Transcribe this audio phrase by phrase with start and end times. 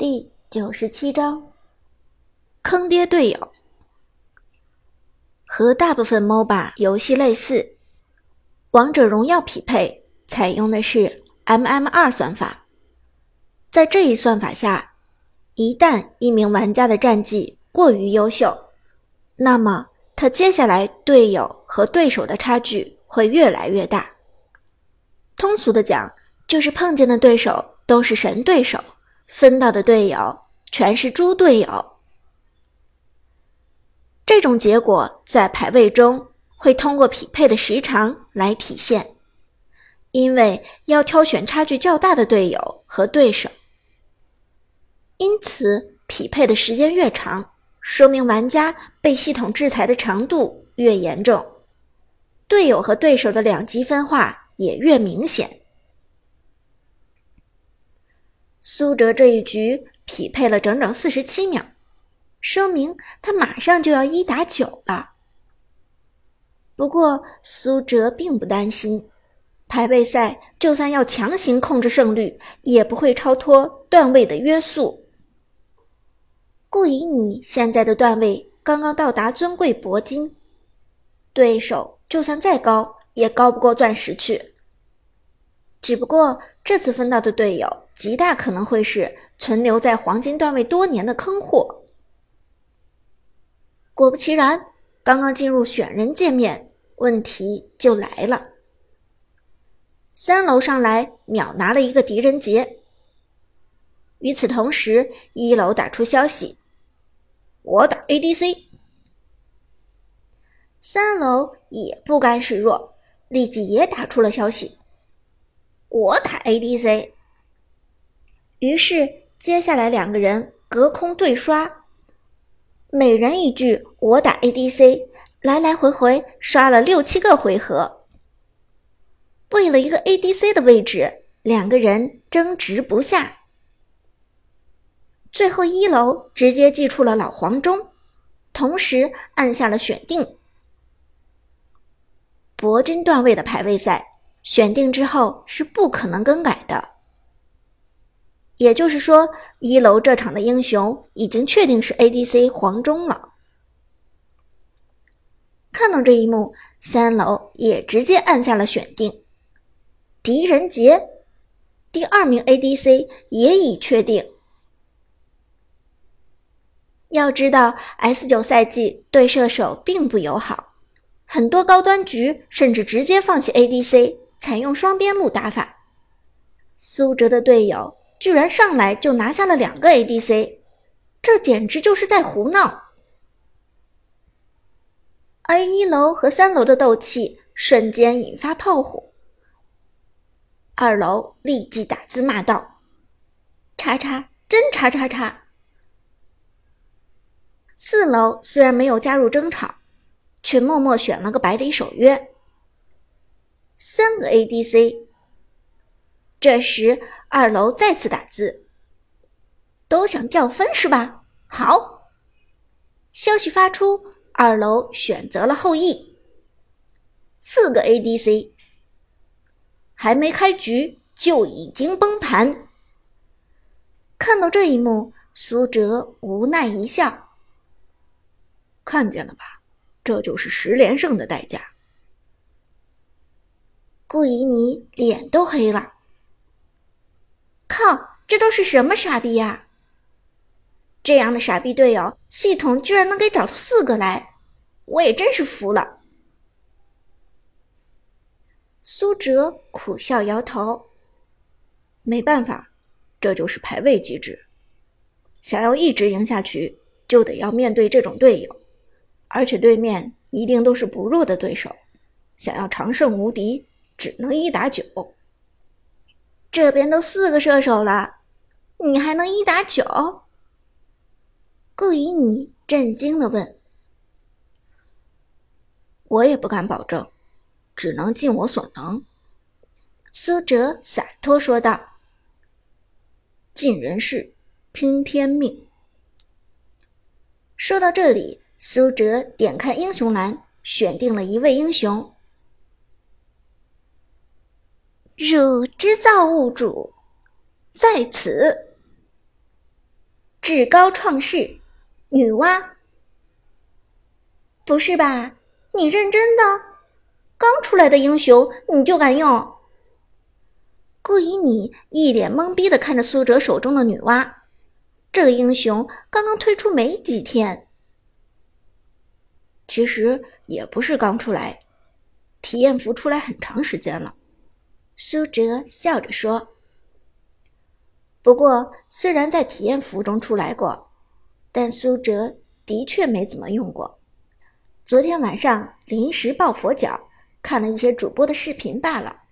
[0.00, 1.52] 第九十七章，
[2.62, 3.52] 坑爹队友。
[5.44, 7.76] 和大部分 MOBA 游戏类似，
[8.70, 12.64] 王者荣耀匹配采用的是 MMR 算法。
[13.70, 14.94] 在这一算法下，
[15.56, 18.58] 一旦一名玩家的战绩过于优秀，
[19.36, 19.86] 那么
[20.16, 24.10] 他接下来队友和对手的差距会越来越大。
[25.36, 26.10] 通俗的讲，
[26.48, 28.82] 就是碰见的对手都是神对手。
[29.30, 30.40] 分到的队友
[30.72, 31.96] 全是猪队友，
[34.26, 36.26] 这种结果在排位中
[36.56, 39.14] 会通过匹配的时长来体现，
[40.10, 43.48] 因为要挑选差距较大的队友和对手，
[45.18, 51.46] 因此匹配的时间越长，说明玩家被系统制裁的程度越严重，
[52.48, 55.59] 队友和对手的两极分化也越明显。
[58.72, 61.60] 苏哲这一局匹配了整整四十七秒，
[62.40, 65.10] 说明他马上就要一打九了。
[66.76, 69.10] 不过苏哲并不担心，
[69.66, 75.04] 排位赛就算要强行控制胜率，也不会超脱段位的约束。
[76.68, 80.36] 顾以你现在的段位刚刚到达尊贵铂金，
[81.32, 84.54] 对手就算再高，也高不过钻石去。
[85.82, 87.68] 只不过这次分到的队友。
[88.00, 91.84] 极大可能会是存留在黄金段位多年的坑货。
[93.92, 94.68] 果不其然，
[95.04, 98.52] 刚刚进入选人界面，问题就来了。
[100.14, 102.78] 三楼上来秒拿了一个狄仁杰。
[104.20, 106.56] 与此同时，一楼打出消息
[107.60, 108.62] ：“我打 ADC。”
[110.80, 112.94] 三楼也不甘示弱，
[113.28, 114.78] 立即也打出了消息
[115.90, 117.10] ：“我打 ADC。”
[118.60, 119.08] 于是，
[119.38, 121.84] 接下来两个人隔空对刷，
[122.90, 125.08] 每人一句“我打 ADC”，
[125.40, 128.04] 来来回回刷了六七个回合。
[129.52, 133.38] 为了一个 ADC 的位置，两个人争执不下。
[135.32, 137.88] 最后一楼直接祭出了老黄忠，
[138.52, 140.36] 同时按下了选定。
[142.58, 146.99] 铂金段位的排位赛，选定之后是不可能更改的。
[148.60, 153.30] 也就是说，一楼这场的英雄已经确定是 ADC 黄忠了。
[155.72, 159.22] 看到这一幕，三楼也直接按下了选定。
[160.22, 161.08] 狄仁杰，
[161.90, 164.28] 第二名 ADC 也已确定。
[167.08, 170.74] 要知道，S 九赛季对射手并不友好，
[171.24, 175.78] 很多高端局甚至直接放弃 ADC，采用双边路打法。
[176.76, 177.96] 苏哲的队友。
[178.20, 180.58] 居然上来就拿下了两个 ADC，
[181.22, 182.90] 这简直就是在胡闹！
[185.44, 189.12] 而一楼和三楼的斗气瞬间引发炮火，
[190.74, 192.82] 二楼立即打字骂道
[193.78, 195.44] ：“叉叉，真叉叉叉！”
[197.76, 199.76] 四楼虽然没有加入争吵，
[200.42, 202.30] 却默默选了个百里守约，
[203.78, 205.08] 三个 ADC。
[206.38, 208.66] 这时，二楼再次打字
[209.86, 212.10] ：“都想掉分是吧？”好，
[213.12, 216.18] 消息发出，二楼选择了后羿，
[217.40, 218.50] 四个 ADC，
[219.94, 222.66] 还没开局就已经崩盘。
[224.18, 227.30] 看到这一幕，苏哲无奈一笑
[228.84, 229.62] ：“看见了吧，
[230.02, 231.74] 这就是十连胜的代价。”
[234.08, 235.94] 顾以你脸都黑了。
[237.70, 238.18] 靠！
[238.26, 239.68] 这都是什么傻逼呀？
[241.04, 244.34] 这样的傻逼队友，系统居然能给找出四个来，
[244.86, 246.00] 我也真是服了。
[248.82, 250.90] 苏哲苦笑摇头，
[252.02, 252.72] 没办法，
[253.20, 254.46] 这就是排位机制。
[255.40, 258.56] 想要一直赢下去，就得要面对这种队友，
[259.28, 261.74] 而且对面一定都是不弱的对手。
[262.36, 264.84] 想要长胜无敌，只能一打九。
[266.50, 268.16] 这边都四个射手了，
[268.78, 270.22] 你还能一打九？
[271.74, 273.56] 顾以你震惊的问。
[276.08, 277.08] 我也不敢保证，
[277.76, 279.04] 只能尽我所能。
[280.10, 281.80] 苏哲洒脱说道
[283.54, 284.32] ：“尽人事，
[284.72, 285.66] 听天命。”
[287.56, 292.12] 说到这里，苏哲点开英雄栏，选定了一位英雄。
[295.22, 296.94] 汝之造物主，
[297.74, 298.74] 在此。
[300.40, 301.60] 至高创世，
[302.08, 302.70] 女娲。
[304.64, 305.36] 不是吧？
[305.74, 306.42] 你认真的？
[307.36, 309.56] 刚出来的英雄你就敢用？
[311.02, 314.36] 顾以你一脸懵逼的看着苏哲手中的女娲，
[315.12, 317.68] 这个英雄刚刚推出没几天。
[319.68, 321.60] 其实也不是刚出来，
[322.40, 324.14] 体验服出来很长时间了。
[325.02, 326.48] 苏哲笑着说。
[328.20, 330.90] 不过，虽然在体验服中出来过，
[331.50, 332.36] 但苏哲
[332.66, 333.98] 的确没怎么用过。
[334.84, 337.08] 昨天晚上临时抱佛脚，
[337.40, 339.22] 看了一些主播的视频罢了。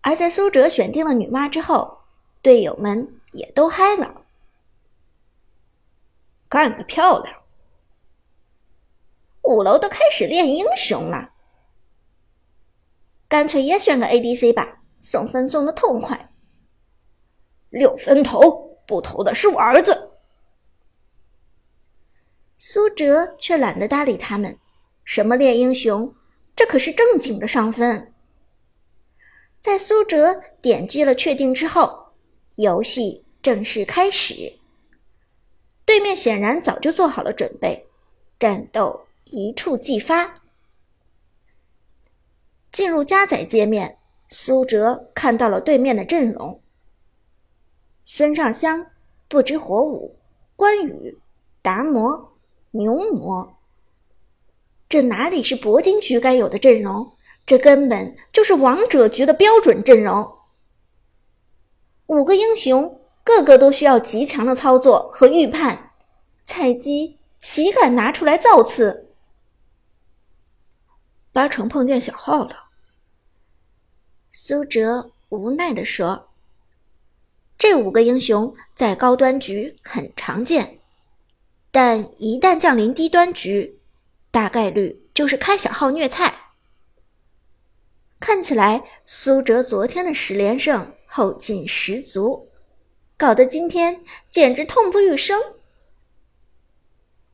[0.00, 1.98] 而在苏哲选定了女娲之后，
[2.42, 4.22] 队友们也都嗨了。
[6.48, 7.36] 干得漂亮！
[9.42, 11.34] 五楼都开始练英雄了，
[13.30, 16.32] 干脆也选个 ADC 吧，送分送的痛快。
[17.68, 20.10] 六分投，不投的是我儿子。
[22.58, 24.58] 苏哲却懒得搭理他们，
[25.04, 26.12] 什么练英雄，
[26.56, 28.12] 这可是正经的上分。
[29.62, 32.08] 在苏哲点击了确定之后，
[32.56, 34.58] 游戏正式开始。
[35.84, 37.86] 对面显然早就做好了准备，
[38.40, 40.39] 战斗一触即发。
[42.72, 46.60] 进入加载界面，苏哲看到了对面的阵容：
[48.04, 48.86] 孙尚香、
[49.28, 50.16] 不知火舞、
[50.56, 51.18] 关羽、
[51.62, 52.32] 达摩、
[52.72, 53.56] 牛魔。
[54.88, 57.12] 这哪里是铂金局该有的阵容？
[57.46, 60.32] 这根本就是王者局的标准阵容，
[62.06, 65.90] 五个英雄个个都需要极强的操作和预判，
[66.44, 69.09] 菜鸡岂敢拿出来造次？
[71.32, 72.64] 八成碰见小号了。
[74.30, 76.28] 苏哲无奈地说
[77.58, 80.78] ：“这五个英雄在高端局很常见，
[81.70, 83.78] 但一旦降临低端局，
[84.30, 86.34] 大概率就是开小号虐菜。”
[88.20, 92.50] 看起来苏哲昨天的十连胜后劲十足，
[93.16, 95.40] 搞得今天简直痛不欲生。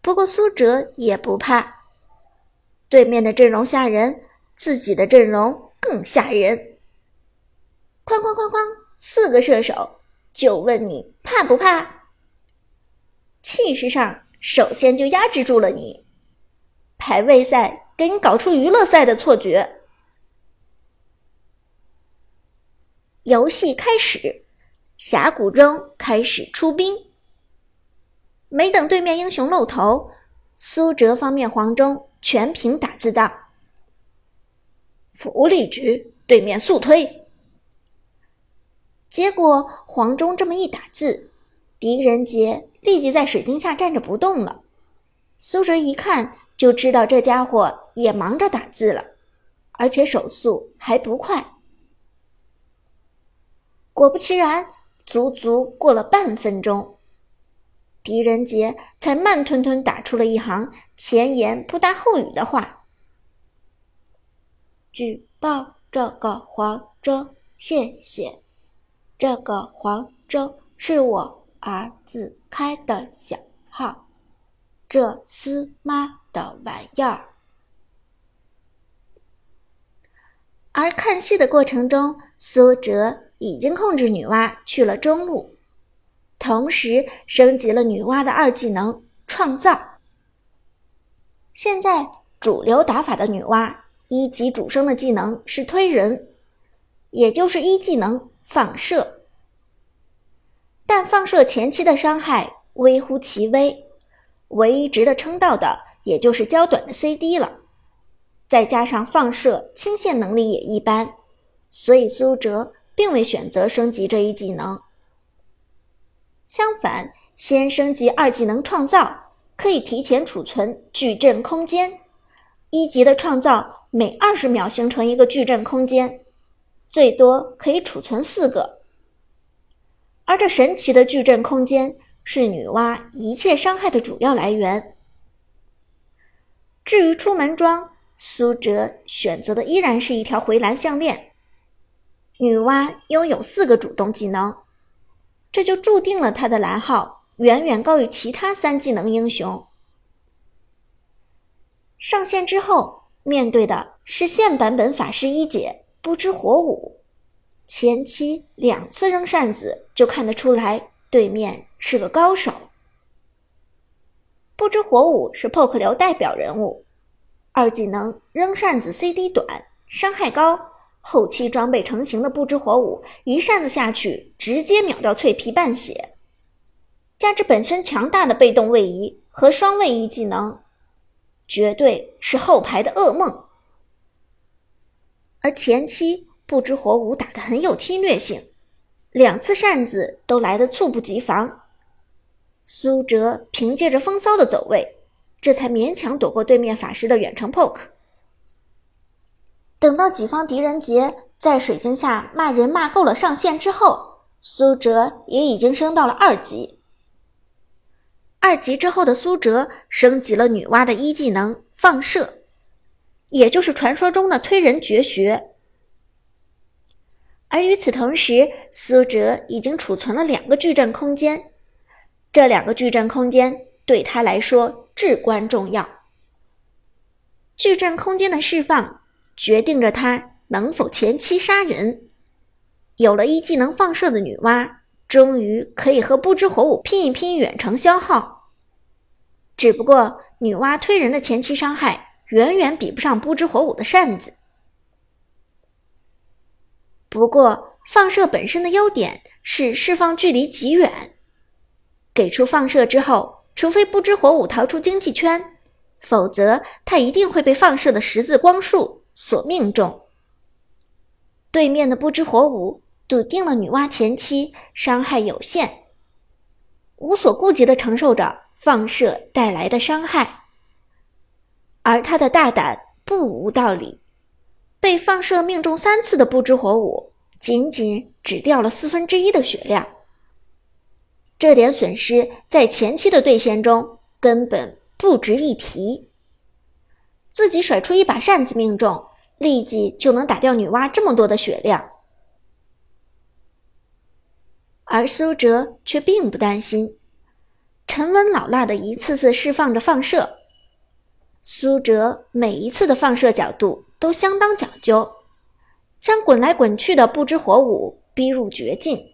[0.00, 1.77] 不过苏哲也不怕，
[2.88, 4.22] 对面的阵容吓人，
[4.56, 6.56] 自己的阵容更吓人。
[8.04, 8.58] 哐哐哐哐，
[8.98, 10.00] 四个射手，
[10.32, 12.06] 就问你怕不怕？
[13.42, 16.06] 气势上首先就压制住了你，
[16.96, 19.80] 排位赛给你搞出娱乐赛的错觉。
[23.24, 24.46] 游戏开始，
[24.96, 26.96] 峡谷中开始出兵。
[28.48, 30.10] 没等对面英雄露头，
[30.56, 33.32] 苏哲方面黄忠全凭打字道
[35.12, 37.26] ：“福利局对面速推。”
[39.08, 41.30] 结果黄忠这么一打字，
[41.78, 44.62] 狄仁杰立即在水晶下站着不动了。
[45.38, 49.04] 苏哲一看就知道这家伙也忙着打字了，
[49.72, 51.54] 而且手速还不快。
[53.92, 54.68] 果不其然，
[55.06, 56.97] 足足过了半分钟，
[58.08, 62.86] 狄仁杰才慢吞吞打出了一行前言不搭后语的话
[64.90, 68.40] ：“举报这个黄忠，谢谢。
[69.18, 73.36] 这个黄忠是我儿子开的小
[73.68, 74.08] 号，
[74.88, 77.28] 这司妈的玩意儿。”
[80.72, 83.24] 而看戏的过程中，苏哲。
[83.40, 85.56] 已经控制女娲去了中路，
[86.38, 89.78] 同时升级了女娲的二技能创造。
[91.52, 92.08] 现在
[92.40, 93.74] 主流打法的女娲
[94.08, 96.28] 一级主升的技能是推人，
[97.10, 99.22] 也就是一技能放射。
[100.86, 103.86] 但放射前期的伤害微乎其微，
[104.48, 107.58] 唯一值得称道的也就是焦短的 CD 了。
[108.48, 111.14] 再加上放射清线能力也一般，
[111.70, 112.72] 所以苏哲。
[112.98, 114.82] 并未选择升级这一技能，
[116.48, 122.00] 相反，先升级二技能创造，可以提前储存矩阵空间。
[122.70, 126.24] 一级的创造每二十秒形成一个矩阵空间，
[126.88, 128.82] 最多可以储存四个。
[130.24, 134.96] 而这神奇的矩阵空间是女娲一切伤害的主要来源。
[136.84, 141.32] 至于出门装，苏哲选择的依然是一条回蓝项链。
[142.38, 144.54] 女娲拥有四个主动技能，
[145.58, 149.66] 这就注定了他的蓝耗远远高于其他三技能英雄。
[151.98, 157.00] 上线之后，面对的是现版本法师一姐不知火舞，
[157.66, 162.52] 前期两次扔扇子就看得出来对面是个高手。
[164.54, 166.84] 不知火舞是 POKE 流代表人物，
[167.50, 169.44] 二技能扔扇子 CD 短，
[169.88, 170.67] 伤害高，
[171.10, 176.16] 后期装备成型的不知火舞一扇子下去直接秒掉脆皮半血，
[177.18, 180.60] 加之本身强大的被动位移和双位移技能，
[181.46, 183.44] 绝对是后排的噩梦。
[185.40, 188.42] 而前期不知火舞打得很有侵略性，
[189.10, 191.62] 两次扇子都来得猝不及防。
[192.66, 194.96] 苏哲凭借着风骚的走位，
[195.40, 197.80] 这才勉强躲过对面法师的远程 poke。
[199.78, 206.80] 等到己方狄仁杰在水晶下骂人骂够了上线之后，苏哲也已经升到了二级。
[208.40, 212.34] 二级之后的苏哲升级了女娲的一技能放射。
[213.30, 215.50] 也就是传说中的推人绝学，
[217.48, 221.50] 而与此同时，苏哲已经储存了两个矩阵空间，
[222.32, 225.86] 这两个矩阵空间对他来说至关重要。
[227.54, 228.97] 矩阵空间的释放
[229.38, 232.10] 决定着他能否前期杀人。
[232.96, 234.70] 有了一技能放射的女娲，
[235.08, 238.50] 终于可以和不知火舞拼一拼远程消耗。
[239.56, 242.04] 只不过，女娲推人的前期伤害。
[242.28, 244.34] 远远比不上不知火舞的扇子。
[247.08, 251.14] 不过，放射本身的优点是释放距离极远，
[252.12, 255.56] 给出放射之后，除非不知火舞逃出经济圈，
[256.02, 260.02] 否则他一定会被放射的十字光束所命中。
[261.50, 265.86] 对面的不知火舞笃定了女娲前期伤害有限，
[266.98, 270.44] 无所顾忌的承受着放射带来的伤害。
[271.82, 273.98] 而他的大胆不无道理，
[274.78, 279.84] 被放射命中三次的不知火舞，仅仅只掉了四分之一的血量。
[281.36, 286.08] 这点损失在前期的对线中根本不值一提。
[287.32, 289.07] 自己甩出一把扇子命中，
[289.38, 291.90] 立即就能打掉女娲这么多的血量。
[294.84, 296.98] 而苏哲却并不担心，
[297.86, 300.38] 沉稳老辣的一次次释放着放射。
[301.42, 305.10] 苏哲每一次的放射角度都相当讲究，
[306.00, 309.12] 将滚来滚去的不知火舞逼入绝境。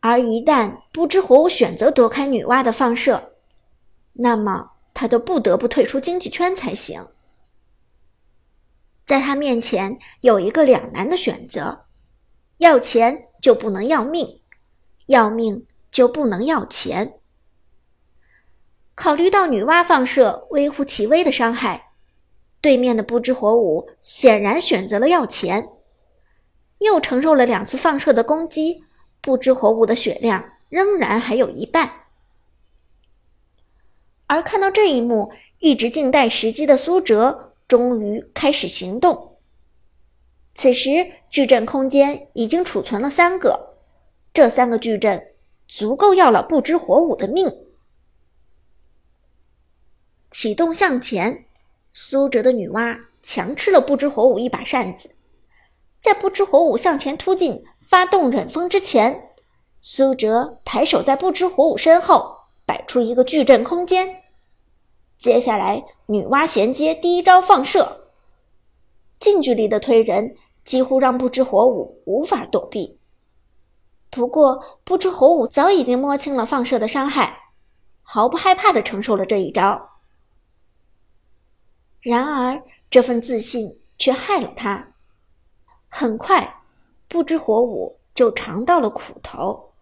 [0.00, 3.32] 而一旦不知火舞选择躲开女娲的放射，
[4.12, 7.04] 那么他都不得不退出经济圈才行。
[9.06, 11.86] 在他面前有一个两难的选择：
[12.58, 14.40] 要钱就不能要命，
[15.06, 17.14] 要命就不能要钱。
[18.96, 21.90] 考虑到女娲放射微乎其微的伤害，
[22.60, 25.68] 对面的不知火舞显然选择了要钱，
[26.78, 28.82] 又承受了两次放射的攻击，
[29.20, 31.92] 不知火舞的血量仍然还有一半。
[34.26, 39.38] 而看到这一幕，一直静待时机的苏哲终于开始行动。
[40.54, 43.76] 此时矩阵空间已经储存了三个，
[44.32, 45.34] 这三个矩阵
[45.68, 47.52] 足够要了不知火舞的命。
[50.30, 51.46] 启动向前，
[51.92, 55.10] 苏哲的女娲强吃了不知火舞一把扇子，
[56.00, 59.30] 在不知火舞向前突进、发动忍风之前，
[59.82, 64.22] 苏哲抬手在不知火舞身后摆出一个矩阵空间。
[65.26, 68.10] 接下来，女娲衔接第一招放射，
[69.18, 73.00] 近距离的推人几乎让不知火舞无法躲避。
[74.08, 77.50] 不过，不知火舞早已经摸清了放射的伤害，
[78.02, 79.98] 毫不害怕地承受了这一招。
[82.00, 84.92] 然而，这份自信却害了他。
[85.88, 86.62] 很快，
[87.08, 89.72] 不知火舞就尝到了苦头。